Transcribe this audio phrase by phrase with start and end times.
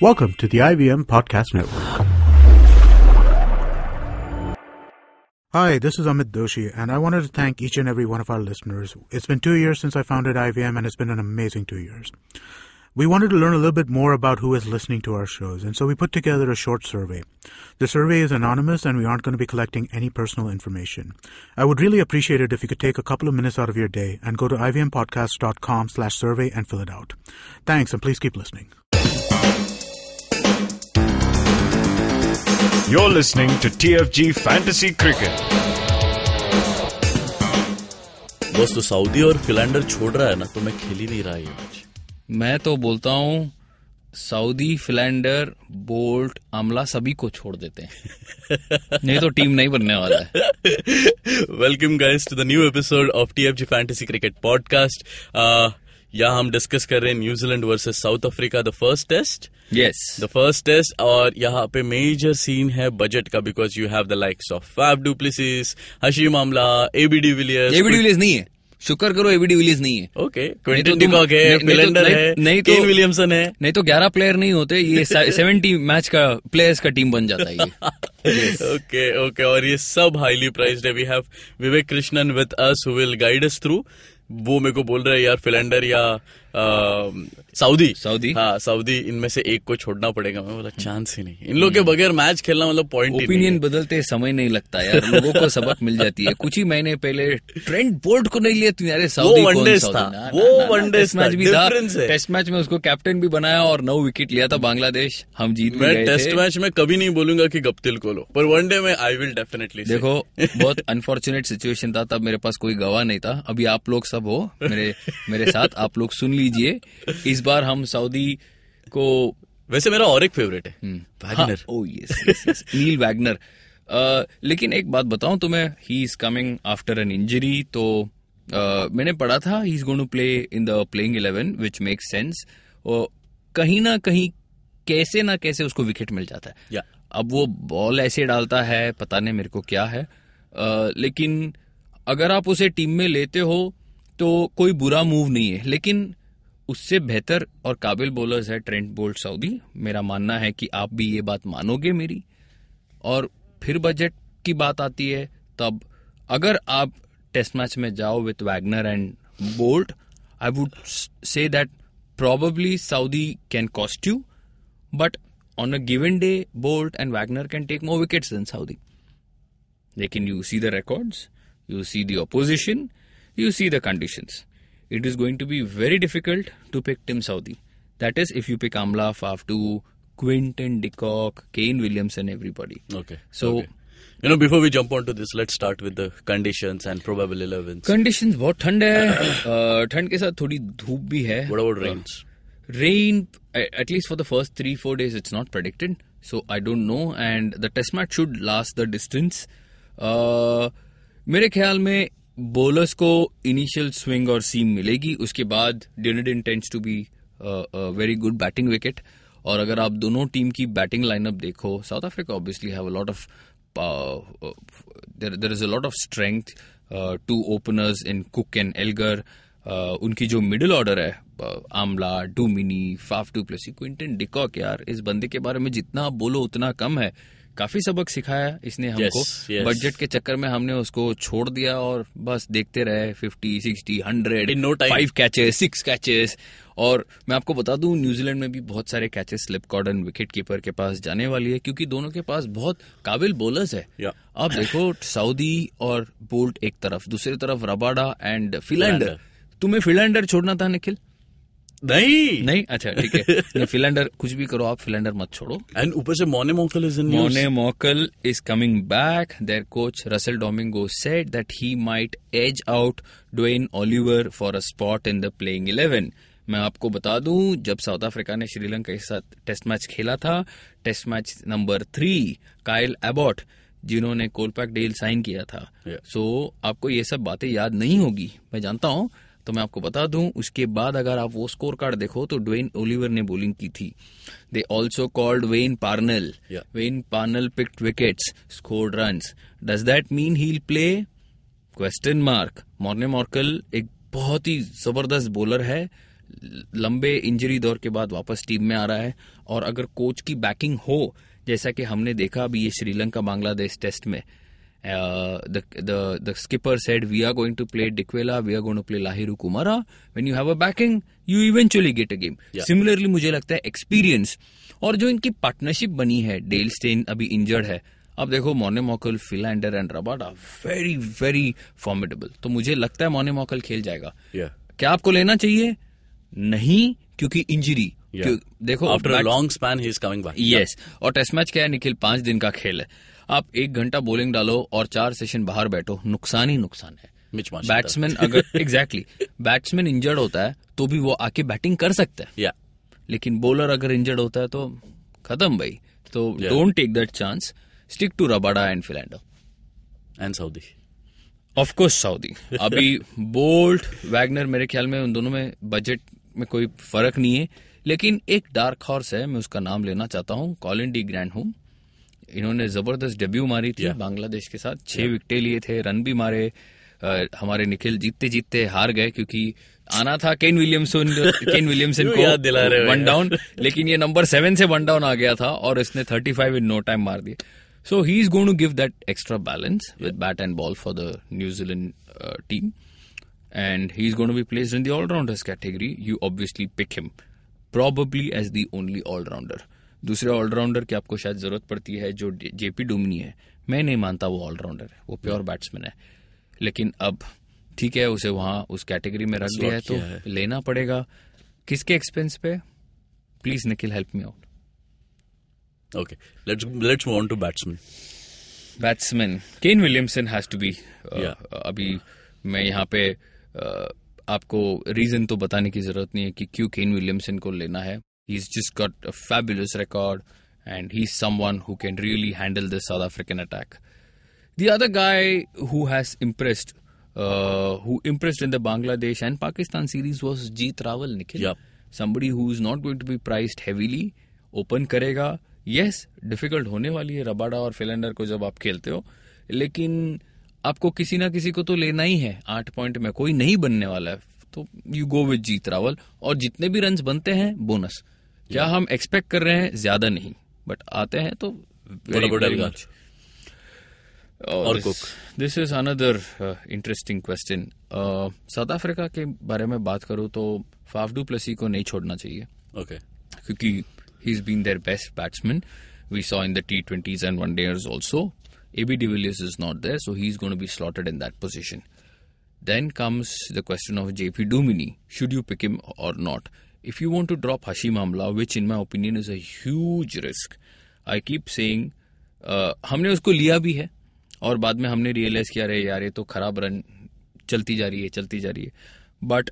[0.00, 2.06] Welcome to the IVM Podcast Network.
[5.52, 8.30] Hi, this is Amit Doshi, and I wanted to thank each and every one of
[8.30, 8.94] our listeners.
[9.10, 12.12] It's been two years since I founded IVM, and it's been an amazing two years.
[12.94, 15.64] We wanted to learn a little bit more about who is listening to our shows,
[15.64, 17.24] and so we put together a short survey.
[17.78, 21.14] The survey is anonymous, and we aren't going to be collecting any personal information.
[21.56, 23.76] I would really appreciate it if you could take a couple of minutes out of
[23.76, 27.14] your day and go to ivmpodcast.com slash survey and fill it out.
[27.66, 28.68] Thanks, and please keep listening.
[32.58, 35.42] You're listening to TFG Fantasy Cricket.
[38.60, 41.36] बस तो Saudi और Philander छोड़ रहा है ना तो मैं खेल ही नहीं रहा
[41.36, 41.84] ये मैच
[42.30, 43.52] मैं तो बोलता हूँ
[44.14, 47.90] सऊदी फिलैंडर बोल्ट अमला सभी को छोड़ देते हैं।
[49.04, 50.32] नहीं तो टीम नहीं बनने वाला है।
[51.50, 55.06] Welcome guys to the new episode of TFG fantasy cricket podcast
[56.14, 60.26] यहाँ हम डिस्कस कर रहे हैं New Zealand versus South Africa the first test yes the
[60.26, 64.52] first test और यहाँ पे मेजर सीन है बजट का because you have the likes
[64.52, 68.46] of Faf du Plessis Hashim Amla AB de Villiers ABD Villiers नहीं है।
[68.82, 72.34] शुक्र करो ABD Villiers नहीं है। ओके तो क्विंटन डिकॉक है नहीं तो- फिलेंडर है
[72.38, 76.26] नहीं तो- केन विलियमसन है। नहीं तो ग्यारह प्लेयर नहीं होते ये सेवेंटी मैच का
[76.52, 80.92] प्लेयर्स का टीम बन जाता है ये। ओके ओके और ये सब हाईली प्राइज्ड है।
[80.92, 81.24] We have
[81.60, 83.84] Vivek Krishnan with us who will guide us through
[84.30, 86.02] वो मेरे को बोल रहे हैं यार फिलेंडर या
[87.60, 88.32] सऊदी। सऊदी?
[88.32, 91.72] हाँ सऊदी इनमें से एक को छोड़ना पड़ेगा। मैं बोला चांस ही नहीं। इन लोग
[91.74, 95.82] के बगैर मैच खेलना मतलब पॉइंट ओपिनियन बदलते समय नहीं लगता यार। लोगों को सबक
[95.82, 99.42] मिल जाती है। कुछ ही महीने पहले ट्रेंड बोल्ट को नहीं लिया तू यार सऊदी
[99.42, 101.68] कौन वनडेज था, ना, वो टेस्ट मैच भी था।
[102.06, 105.76] टेस्ट मैच में उसको कैप्टन भी बनाया और नौ विकेट लिया था बांग्लादेश। हम जीत
[105.76, 108.94] मैं गए टेस्ट मैच में कभी नहीं बोलूँगा की गप्तिल को लो पर वनडे में
[108.94, 110.14] आई विल डेफिनेटली देखो
[110.56, 114.26] बहुत अनफॉर्चुनेट सिचुएशन था तब मेरे पास कोई गवाह नहीं था। अभी आप लोग सब
[114.26, 114.94] हो मेरे
[115.30, 116.78] मेरे साथ आप लोग सुन लीजिए।
[117.26, 118.26] इस बार हम सऊदी
[118.92, 119.04] को
[119.70, 123.38] वैसे मेरा और एक फेवरेट है। हाँ, Wagner oh yes Neil Wagner
[124.44, 127.84] लेकिन एक बात बताऊँ तुम्हें he is coming after an injury तो
[128.48, 128.60] अ,
[128.92, 132.46] मैंने पढ़ा था he is going to play in the playing eleven which makes sense
[132.84, 133.08] और
[133.54, 134.28] कहीं ना कहीं
[134.86, 138.80] कैसे ना कैसे उसको विकेट मिल जाता है। या अब वो बॉल ऐसे डालता है
[138.92, 141.52] पता नहीं मेरे को क्या है। अ, लेकिन
[142.06, 143.58] अगर आप उसे टीम में लेते हो
[144.18, 146.04] तो कोई बुरा मूव नहीं है। लेकिन
[146.68, 151.14] उससे बेहतर और काबिल बोलर्स है ट्रेंट बोल्ट सऊदी। मेरा मानना है कि आप भी
[151.14, 152.24] ये बात मानोगे मेरी।
[153.04, 153.30] और
[153.62, 154.12] फिर बजट
[154.44, 155.80] की बात आती है, तब
[156.28, 156.92] अगर आप
[157.34, 159.92] टेस्ट मैच में जाओ with Wagner and Boult
[160.42, 160.70] I would
[161.24, 161.70] say that
[162.18, 164.24] probably Southee can cost you
[164.94, 165.16] but
[165.58, 168.76] on a given day Boult and Wagner can take more wicket in Southee.
[169.98, 171.28] लेकिन you see the records
[171.70, 172.10] you see the
[173.38, 174.26] you see the condition
[174.89, 177.59] It is going to be very difficult to pick Tim Saudi.
[177.99, 179.81] That is, if you pick Amla, Faftu,
[180.17, 182.81] Quinton, Dicock, Kane Williamson, everybody.
[182.93, 183.17] Okay.
[183.31, 183.67] So, okay.
[184.21, 187.85] You know, before we jump onto this, let's start with the conditions and probable 11s.
[187.87, 192.13] Conditions बहुत ठंड है अ, ठंड के साथ थोड़ी धूप भी है what about rains?
[192.79, 193.17] rain
[193.55, 197.01] at least for the first three four days it's not predicted so i don't know
[197.25, 199.41] and the test match should last the distance
[200.09, 200.69] uh,
[201.35, 203.10] मेरे ख्याल में बॉलर्स को
[203.46, 206.96] इनिशियल स्विंग और सीम मिलेगी, उसके बाद Dunedin tends to be
[207.96, 209.00] very good batting wicket
[209.44, 213.10] और अगर आप दोनों टीम की बैटिंग लाइनअप देखो South Africa obviously have a lot
[213.10, 213.26] of
[215.18, 216.54] there is a lot of strength
[216.92, 219.22] two openers in Cook and Elgar
[220.02, 221.10] उनकी जो मिडिल ऑर्डर है
[221.74, 226.12] Amla Duminy Faf du Plessis Quinton de Kock यार, इस बंदे के बारे में जितना आप
[226.14, 227.12] बोलो उतना कम है।
[227.58, 229.66] काफ़ी सबक सिखाया इसने हमको yes.
[229.66, 234.50] बजट के चक्कर में हमने उसको छोड़ दिया और बस देखते रहे fifty sixty hundred
[234.50, 234.90] In no time.
[234.90, 236.36] Five catches six catches
[236.78, 240.60] और मैं आपको बता दूँ न्यूजीलैंड में भी बहुत सारे catches slip cordon wicket keeper
[240.60, 244.14] के पास जाने वाली है क्योंकि दोनों के पास बहुत काबिल बॉलर्स है Yeah.
[244.36, 249.18] आप देखो सऊदी और बोल्ट एक तरफ़ दूसरी तरफ़ रबाडा एंड फिलैंडर।
[249.60, 250.98] तुम्हें फिलैंडर छोड़ना था निखिल
[251.84, 252.64] नहीं। नहीं?
[252.70, 256.52] अच्छा ठीक है। फिलैंडर कुछ भी करो आप फिलेंडर मत छोड़ो। एंड ऊपर से मोने
[256.52, 259.26] Morkel is in Mone Mokel is coming back.
[259.42, 263.02] Their coach Russell Domingo said that he might edge out
[263.34, 266.10] Dwayne Oliver for a spot in the playing 11.
[266.48, 270.44] मैं आपको बता दूँ जब साउथ अफ्रीका ने श्रीलंका के साथ टेस्ट मैच खेला था
[270.84, 273.40] test match number three Kyle Abbott
[273.84, 276.04] जिन्होंने कोलपैक डील साइन किया था। So Yeah.
[276.04, 279.10] सो आपको ये सब बातें याद नहीं होगी। मैं जानता हूँ
[279.48, 282.70] तो मैं आपको बता दूँ उसके बाद अगर आप वो स्कोर कार्ड देखो तो ड्वेन
[282.76, 283.86] ओलिवर ने बॉलिंग की थी।
[284.52, 286.32] They also called Wayne Parnell
[286.74, 289.34] Wayne Parnell picked wickets scored runs
[289.64, 290.84] does that mean he play
[291.76, 295.82] question mark Morne Morkel एक बहुत ही ज़बरदस्त बॉलर है।
[296.76, 299.14] लंबे इंजरी दौर के बाद वापस टीम में आ रहा है।
[299.46, 301.14] और अगर कोच की बैकिंग हो
[301.46, 304.22] जैसा कि हमने देखा अभी ये श्रीलंका बांग्लादेश टेस्ट में
[304.84, 308.76] uh, the the the skipper said we are going to play Dikwela, we are going
[308.76, 309.84] to play Lahiru Kumara.
[310.14, 312.38] When you have a backing, you eventually get a game.
[312.52, 312.64] Yeah.
[312.64, 314.38] Similarly, मुझे लगता है experience
[314.82, 317.80] और जो इनकी partnership बनी है Dale Steyn अभी injured है
[318.18, 320.28] अब देखो मोने Morkel Philander and Rabada
[320.66, 321.54] very very
[321.84, 324.50] formidable तो मुझे लगता है मोने मोकल खेल जाएगा Yeah.
[324.78, 325.76] क्या आपको लेना चाहिए
[326.54, 328.22] नहीं क्योंकि इंजरी Yeah.
[328.26, 328.36] क्यों,
[328.66, 330.34] देखो a back- long span, he's coming back.
[330.38, 332.86] Yes और टेस्ट मैच क्या है निखिल पाँच दिन का खेल है
[333.30, 338.14] आप एक घंटा बोलिंग डालो और चार सेशन बाहर बैठो। नुकसान ही नुकसान है। बैट्समैन
[338.16, 339.04] अगर एग्जैक्टली
[339.40, 342.54] बैट्समैन इंजर्ड होता है तो भी वो आके बैटिंग कर सकता है। Yeah.
[343.10, 344.66] लेकिन बॉलर अगर इंजर्ड होता है तो
[345.26, 345.78] खत्म भाई।
[346.12, 347.52] तो don't take that chance
[347.90, 349.20] stick to Rabada and Philander
[350.22, 350.62] And Saudi.
[351.56, 356.00] Of course Southee अभी बोल्ट वैगनर मेरे ख्याल में उन दोनों में बजट
[356.36, 357.48] में कोई फ़र्क नहीं है।
[357.86, 361.52] लेकिन एक डार्क हॉर्स है मैं उसका नाम लेना चाहता हूँ कॉलिन डी ग्रैंड होम
[362.34, 366.46] इन्होंने ज़बरदस्त डेब्यू मारी थी बांग्लादेश के साथ। छह विकेटे लिए थे रन भी मारे
[367.02, 369.42] अ, हमारे निखिल जीतते जीतते हार गए क्योंकि
[369.98, 371.08] आना था केन विलियमसन
[371.52, 375.04] केन विलियमसन क्यों याद दिला रहे वन डाउन लेकिन ये नंबर सेवन से वन डाउन
[375.04, 377.36] आ गया था और इसने thirty five in no time मार दिए
[377.86, 381.20] so he is going to give that extra balance with bat and ball for the
[381.32, 381.92] New Zealand
[382.48, 382.72] team
[383.56, 385.86] and he's going to be placed in the all-rounders category.
[386.08, 387.06] You obviously pick him,
[387.72, 389.56] probably as the only all-rounder.
[390.04, 393.34] दूसरे allrounder की आपको शायद ज़रूरत पड़ती है जो JP डुमनी है।
[393.70, 395.92] मैं नहीं मानता वो ऑलराउंडर है वो प्योर बैट्समैन है।
[396.62, 397.18] लेकिन अब
[397.78, 401.04] ठीक है उसे वहाँ उस कैटेगरी में रख दिया है किया है। तो लेना पड़ेगा।
[401.68, 402.56] किसके एक्सपेंस पे?
[403.42, 404.46] Please Nikhil help me out
[405.92, 406.16] Okay.
[406.46, 407.76] Let's let's move on to batsmen.
[408.80, 410.70] Batsman Kane Williamson has to be
[411.64, 411.98] अभी
[412.46, 413.88] मैं यहाँ पे uh,
[414.28, 417.96] आपको रीजन तो बताने की ज़रूरत नहीं है कि क्यों केन विलियमसन को लेना है।
[418.28, 420.22] He just got a fabulous record
[420.66, 423.74] and he is someone who can really handle this South African attack
[424.58, 426.70] The other guy who has impressed,
[427.16, 431.40] uh, who impressed in the Bangladesh and Pakistan series was Jeet Rawal, Nikhil.
[431.40, 431.60] Yep.
[431.90, 434.00] Somebody who is not going to be priced heavily,
[434.52, 435.28] open करेगा.
[435.68, 436.00] Yes,
[436.32, 439.04] difficult होने वाली है Rabada और Philander को जब आप खेलते हो,
[439.50, 440.20] लेकिन
[440.64, 443.86] आपको किसी ना किसी को तो लेना ही है आठ पॉइंट में कोई नहीं बनने
[443.86, 444.20] वाला है
[444.54, 444.66] तो
[444.96, 448.02] you go with Jeet Raval और जितने भी रन बनते हैं बोनस
[448.50, 449.74] क्या हम एक्सपेक्ट कर रहे हैं?
[449.76, 450.32] ज़्यादा नहीं।
[450.68, 451.48] बट आते हैं तो?
[454.48, 454.80] और और
[455.38, 456.20] this is another
[456.70, 460.44] interesting question South Africa के बारे में बात करूँ तो
[460.92, 462.46] फाफडू प्लसी को नहीं छोड़ना चाहिए।
[462.80, 463.00] Okay.
[463.46, 463.68] क्योंकि
[464.26, 465.62] he is been their best batsman
[466.12, 468.32] we saw in the T twenties and one dayers also
[468.78, 471.82] AB de Villiers is not there so he is to be slotted in that position
[472.62, 474.86] Then comes the question of JP Dumini.
[475.10, 476.48] Should you pick him और not?
[476.86, 480.56] If you want to drop Hashim Amla, which in my opinion is a huge risk,
[481.06, 481.90] I keep saying
[482.48, 483.90] uh, हमने उसको लिया भी है
[484.42, 486.84] और बाद में हमने रियलाइज़ किया अरे यार ये तो खराब रन
[487.48, 488.72] चलती जा रही है चलती जा रही है।
[489.24, 489.50] But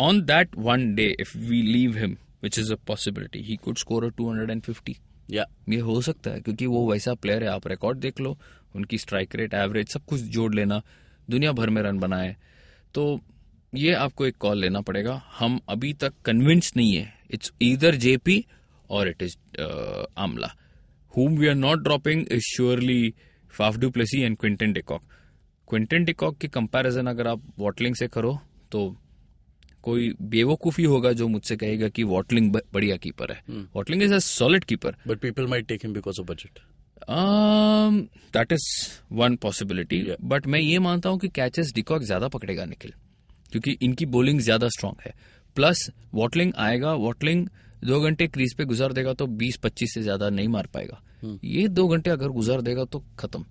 [0.00, 4.04] on that one day if we leave him which is a possibility he could score
[4.04, 4.94] a 250
[5.30, 5.44] Yeah.
[5.68, 8.38] ये हो सकता है क्योंकि वो वैसा प्लेयर है आप रिकॉर्ड देख लो
[8.76, 10.82] उनकी स्ट्राइक रेट एवरेज सब कुछ जोड़ लेना
[11.30, 12.36] दुनिया भर में रन बनाए।
[12.94, 13.20] तो
[13.72, 18.44] ये आपको एक कॉल लेना पड़ेगा। हम अभी तक कन्विंस नहीं है। इट्स ईदर जेपी
[18.90, 19.36] और it is
[20.18, 20.54] Amla
[21.14, 22.96] whom we are not dropping is surely
[23.54, 24.74] Faf du Plessis and Quinton
[25.68, 28.38] Quinton de Kock की कंपैरिजन अगर आप वॉटलिंग से करो
[28.72, 28.84] तो
[29.82, 33.42] कोई बेवकूफ़ी होगा जो मुझसे कहेगा कि वॉटलिंग बढ़िया कीपर है।
[33.76, 36.62] Watling is a solid keeper but people might take him because of budget.
[38.32, 38.66] That is
[39.12, 42.92] one possibility but मैं ये मानता हूँ कि कैचेस डिकॉक ज़्यादा पकड़ेगा निखिल।
[43.52, 45.14] क्योंकि इनकी बॉलिंग ज़्यादा स्ट्रांग है।
[45.56, 47.46] प्लस वॉटलिंग आएगा वॉटलिंग
[47.84, 51.00] दो घंटे क्रीज पे गुजार देगा तो 20-25 से ज़्यादा नहीं मार पाएगा।
[51.44, 53.44] ये दो घंटे अगर गुजार देगा तो खत्म।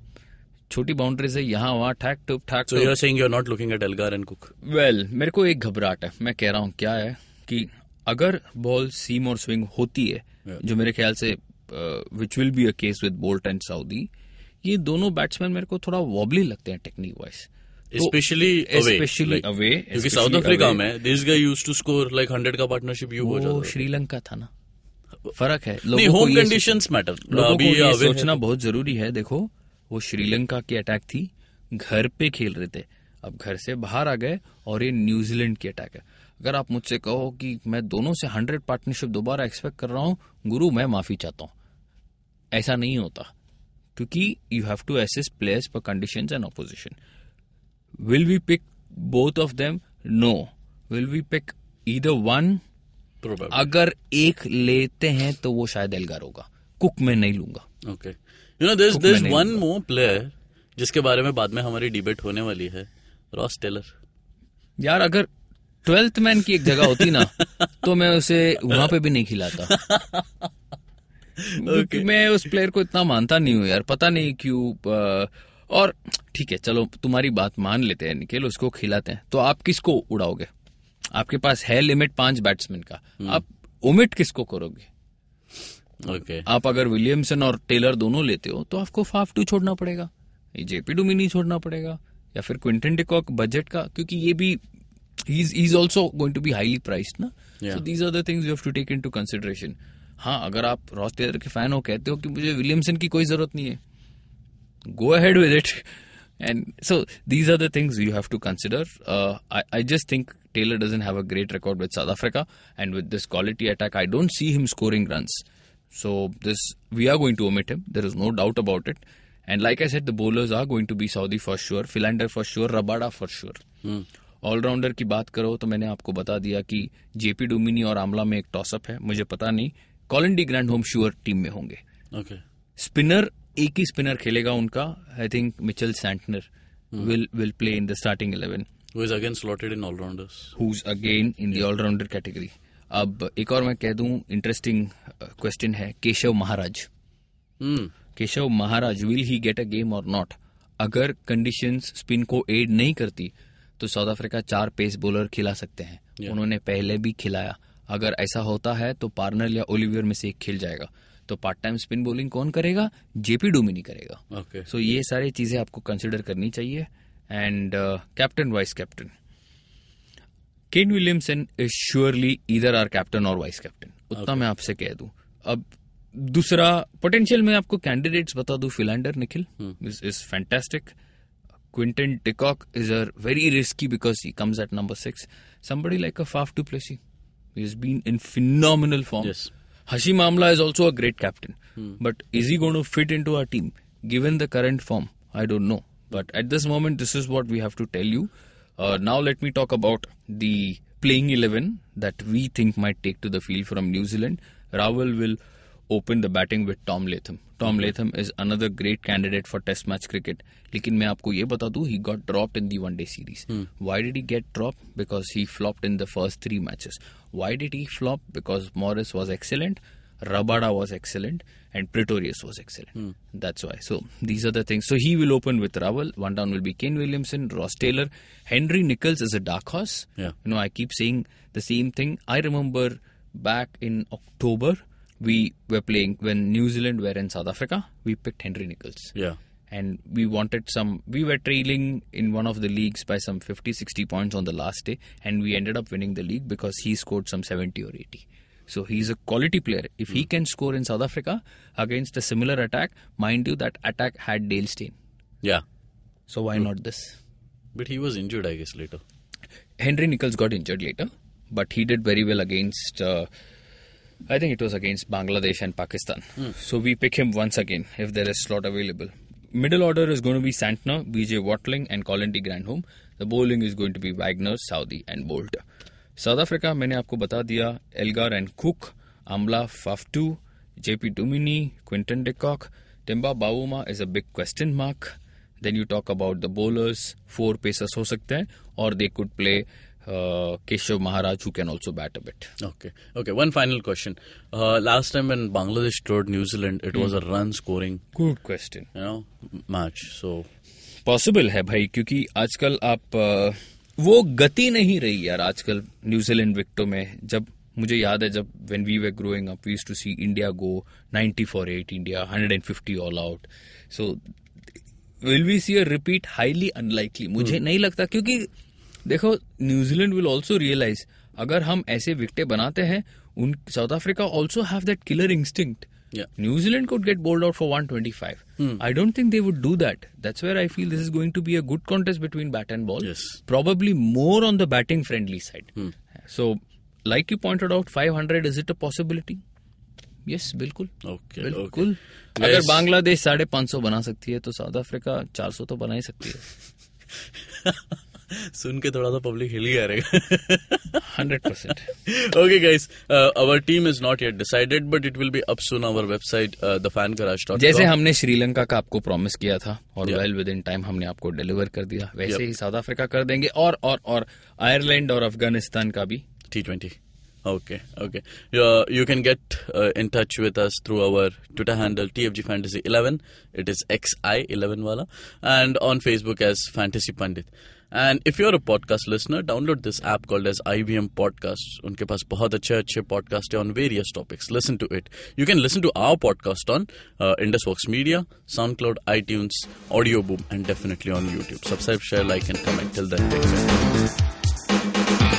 [0.71, 3.83] छोटी बाउंड्रीज है यहाँ वहाँ ठैक टुप ठैक So you're saying you're not looking at
[3.83, 4.51] Elgar and Cook?
[4.65, 7.15] Well मेरे को एक घबराहट है। मैं कह रहा हूँ क्या है
[7.47, 7.65] कि
[8.07, 10.59] अगर बॉल सीम और स्विंग होती है Yeah.
[10.65, 11.31] जो मेरे ख्याल से
[11.69, 14.07] which will be a case with Boult and Southee
[14.65, 17.47] ये दोनों बैट्समैन मेरे को थोड़ा वॉबली लगते हैं technique wise
[17.91, 18.95] Especially away.
[18.95, 23.13] Especially away क्योंकि साउथ अफ्रीका में this guy used to score like 100 का पार्टनरशिप
[23.13, 24.47] यू हो जाता श्रीलंका था ना।
[25.29, 29.39] फ़र्क है नहीं होम कंडीशंस मैटर लोगों को ये सोचना बहुत ज़रूरी है देखो
[29.91, 31.29] वो श्रीलंका की अटैक थी
[31.73, 32.85] घर पे खेल रहे थे।
[33.23, 36.01] अब घर से बाहर आ गए और ये न्यूजीलैंड की अटैक है।
[36.39, 40.17] अगर आप मुझसे कहो कि मैं दोनों से हंड्रेड पार्टनरशिप दोबारा एक्सपेक्ट कर रहा हूँ
[40.47, 41.51] गुरु मैं माफ़ी चाहता हूँ।
[42.51, 43.33] ऐसा नहीं होता
[43.97, 46.95] क्योंकि you have to assess players पर condition and opposition
[47.99, 49.81] Will we pick both of them?
[50.05, 50.49] No.
[50.89, 51.53] Will we pick
[51.87, 52.59] either one
[53.23, 53.49] Probably.
[53.51, 56.49] अगर एक लेते हैं तो वो शायद एल्गार होगा
[56.81, 58.13] कुक मैं नहीं लूँगा Okay.
[58.61, 60.21] You know, there's Cook there's मैंने one more player
[60.77, 62.87] जिसके बारे में बाद में हमारी डिबेट होने वाली है
[63.35, 63.93] रॉस टेलर
[64.77, 65.27] यार अगर
[65.85, 67.23] ट्वेल्थ मैन की एक जगह होती ना
[67.85, 69.65] तो मैं उसे वहाँ पे भी नहीं खिलाता
[71.39, 74.73] क्योंकि मैं उस प्लेयर को इतना मानता नहीं हूँ यार पता नहीं क्यों
[75.69, 75.93] और
[76.35, 79.93] ठीक है चलो तुम्हारी बात मान लेते हैं निखिल उसको खिलाते हैं। तो आप किसको
[80.11, 80.47] उड़ाओगे?
[81.13, 83.45] आपके पास है लिमिट पाँच बैट्समैन का। आप
[83.83, 84.87] ओमिट किसको करोगे?
[86.09, 90.09] ओके। आप अगर विलियमसन और टेलर दोनों लेते हो तो आपको फाफ टू छोड़ना पड़ेगा
[90.55, 91.97] जेपी डुमिनी छोड़ना पड़ेगा
[92.35, 94.55] या फिर क्विंटन डिकॉक बजट का क्योंकि ये भी
[95.27, 97.29] he's also going to be highly priced ना।
[97.61, 97.75] Yeah.
[97.75, 99.73] so these are the things you have to take into consideration
[100.19, 103.25] हाँ अगर आप रॉस टेलर के फ़ैन हो कहते हो कि मुझे विलियमसन की कोई
[103.25, 103.79] ज़रूरत नहीं है।
[104.96, 105.82] go ahead with it.
[106.40, 108.84] And so these are the things you have to consider.
[109.06, 112.92] Uh, I, I just think Taylor doesn't have a great record with South Africa, and
[112.94, 115.32] with this quality attack, I don't see him scoring runs.
[115.90, 116.58] So this
[116.90, 117.84] we are going to omit him.
[117.86, 118.98] There is no doubt about it.
[119.46, 122.44] And like I said, the bowlers are going to be Saudi for sure, Philander for
[122.44, 123.54] sure, Rabada for sure.
[124.44, 126.78] Allrounder की बात करो तो मैंने आपको बता दिया कि
[127.16, 129.70] JP Duminy और आमला में एक टॉसअप है मुझे पता नहीं
[130.10, 131.78] Colin de Grandhomme sure team में होंगे
[132.18, 132.34] ओके
[132.84, 134.83] स्पिनर एक ही स्पिनर खेलेगा उनका
[135.19, 136.49] I think Mitchell Santner
[136.93, 139.83] will will play in the starting eleven who is again slotted in
[140.59, 142.49] who's again in the all rounder category
[142.91, 144.87] अब एक और मैं कह दूँ इंटरेस्टिंग
[145.41, 146.87] क्वेश्चन है Keshav Maharaj.
[148.17, 150.33] Keshav Maharaj will he get a game और not
[150.79, 153.31] अगर conditions spin को एड नहीं करती
[153.79, 156.31] तो साउथ अफ्रीका चार पेस बॉलर खिला सकते हैं। Yeah.
[156.31, 157.55] उन्होंने पहले भी खिलाया।
[157.89, 160.91] अगर ऐसा होता है तो पार्नर या ओलिवियर में से एक खिल जाएगा।
[161.29, 162.89] तो पार्ट टाइम स्पिन बॉलिंग कौन करेगा?
[163.17, 164.63] जेपी डोमिनी करेगा। Okay.
[164.67, 166.85] सो ये सारी चीज़ें आपको कंसिडर करनी चाहिए।
[167.31, 167.71] And
[168.17, 169.09] captain vice captain
[170.71, 175.09] Kane Williamson is surely इधर आर कैप्टन और वाइस कैप्टन उतना मैं आपसे कह दूँ।
[175.45, 175.65] अब
[176.15, 176.69] दूसरा
[177.01, 179.45] पोटेंशियल में आपको कैंडिडेट्स बता दूँ Philander Nikhil
[179.83, 180.89] is fantastic
[181.73, 185.27] Quinton de Kock is a very risky because he comes at number six
[185.61, 186.99] somebody like a Faf du Plessis.
[187.53, 189.25] He has been in phenomenal form.
[189.27, 189.39] Yes.
[189.89, 191.55] Hashim Amla is also a great captain.
[192.01, 193.71] But is he going to fit into our team?
[194.07, 195.83] Given the current form, I don't know.
[196.11, 198.29] But at this moment, this is what we have to tell you.
[198.77, 203.29] Uh, now, let me talk about the playing 11 that we think might take to
[203.29, 204.41] the field from New Zealand.
[204.73, 205.37] Raval will
[205.90, 207.38] open the batting with Tom Latham.
[207.58, 210.42] Tom Latham is another great candidate for Test match cricket.
[210.74, 213.46] लेकिन मैं आपको ये बता दूं, he got dropped in the one day series.
[213.78, 214.96] Why did he get dropped?
[214.96, 216.98] Because he flopped in the first three matches.
[217.30, 218.20] Why did he flop?
[218.32, 219.78] Because Morris was excellent,
[220.22, 223.14] Rabada was excellent, and Pretorius was excellent.
[223.32, 223.76] That's why.
[223.80, 224.86] So these are the things.
[224.86, 226.16] So he will open with Raval.
[226.16, 228.08] One down will be Kane Williamson, Ross Taylor.
[228.44, 230.06] Henry Nichols is a dark horse.
[230.16, 230.32] Yeah.
[230.44, 232.18] You know, I keep saying the same thing.
[232.26, 232.98] I remember
[233.34, 234.74] back in October,
[235.19, 237.87] we were playing when New Zealand were in South Africa.
[238.03, 239.11] We picked Henry Nichols.
[239.13, 239.35] Yeah.
[239.71, 243.71] And we wanted some, we were trailing in one of the leagues by some 50,
[243.73, 244.97] 60 points on the last day.
[245.23, 248.27] And we ended up winning the league because he scored some 70 or 80.
[248.65, 249.83] So he's a quality player.
[249.97, 251.43] If he can score in South Africa
[251.77, 254.93] against a similar attack, mind you, that attack had Dale Steyn.
[255.41, 255.61] Yeah.
[256.27, 257.17] So why not this?
[257.75, 258.99] But he was injured, I guess, later.
[259.79, 261.09] Henry Nichols got injured later,
[261.51, 263.01] but he did very well against.
[263.01, 263.25] Uh,
[264.28, 266.22] I think it was against Bangladesh and Pakistan.
[266.56, 269.08] So we pick him once again if there is slot available.
[269.54, 272.40] Middle order is going to be Santner, BJ Watling, and Colin D.
[272.40, 272.84] Granholm.
[273.18, 275.56] The bowling is going to be Wagner, Saudi, and Bolt.
[276.16, 277.68] South Africa, मैंने आपको बता दिया
[278.02, 278.92] Elgar and Cook
[279.36, 280.26] Amla Faf
[280.78, 282.64] JP Duminy Quinton de Kock
[283.06, 285.08] Temba Bavuma is a big question mark
[285.62, 288.46] then you talk about the bowlers four pacers हो सकते हैं
[288.78, 289.56] और they could play
[290.09, 292.91] Keshav Maharaj who can also bat a bit Okay.
[293.15, 293.31] Okay.
[293.31, 294.17] One final question.
[294.53, 298.85] Uh, last time when Bangladesh toured New Zealand, it was a run scoring, good question
[298.95, 299.17] you know,
[299.77, 300.05] match.
[300.21, 300.33] So
[301.05, 303.15] possible है भाई क्योंकि आजकल आप
[303.97, 307.45] वो गति नहीं रही यार आजकल न्यूजीलैंड विकेटों में जब
[307.79, 310.71] मुझे याद है जब when we were growing up we to see India go
[311.15, 313.47] 90 for 8 India 150 all out
[313.91, 314.07] so
[315.23, 318.37] will we see a repeat highly unlikely मुझे नहीं लगता क्योंकि
[319.07, 321.05] देखो न्यूजीलैंड विल ऑल्सो रियलाइज़
[321.37, 323.03] अगर हम ऐसे विकटे बनाते हैं
[323.37, 325.75] उन South Africa also have that killer instinct
[326.39, 329.75] New Zealand could get bowled out for one twenty five I don't think they would do
[329.75, 332.71] that that's where I feel this is going to be a good contest between bat
[332.71, 333.05] and ball
[333.47, 335.71] probably more on the batting friendly side
[336.35, 336.53] so
[337.07, 339.37] like you point out five hundred is it a possibility
[340.29, 340.87] yes बिल्कुल।
[341.43, 341.95] बिल्कुल।
[342.35, 345.93] अगर बांग्लादेश साढ़े पाँच सौ बना सकती है तो साउथ अफ्रीका चार सौ तो बना
[345.93, 347.73] ही सकती है।
[348.31, 354.01] सुन के थोड़ा सा पब्लिक हिल गया रहेगा hundred percent okay guys our team is
[354.03, 357.15] not yet decided but it will be up soon our website the fan
[357.59, 360.19] जैसे हमने श्रीलंका का आपको प्रॉमिस किया था और Yeah.
[360.19, 362.41] Well within time हमने आपको डिलीवर कर दिया वैसे Yep.
[362.41, 364.25] ही साउथ अफ्रीका कर देंगे और और और
[364.61, 366.23] आयरलैंड और अफ़गानिस्तान का भी
[366.55, 366.91] T20.
[367.45, 368.21] Okay, okay.
[368.53, 369.39] Uh, you can get
[369.73, 373.21] uh, in touch with us through our Twitter handle TFG Fantasy 11.
[373.53, 375.07] It is XI11 wala,
[375.41, 377.47] and on Facebook as Fantasy Pandit.
[377.91, 381.79] And if you're a podcast listener, download this app called as IBM Podcasts.
[381.83, 384.51] उनके पास बहुत अच्छे अच्छे podcast है on various topics.
[384.51, 385.09] Listen to it.
[385.37, 386.87] You can listen to our podcast on
[387.19, 388.25] uh, IndusVox Media,
[388.57, 391.65] SoundCloud, iTunes, Audio Boom, and definitely on YouTube.
[391.65, 392.93] Subscribe, share, like, and comment.
[392.93, 395.38] Till then, take care.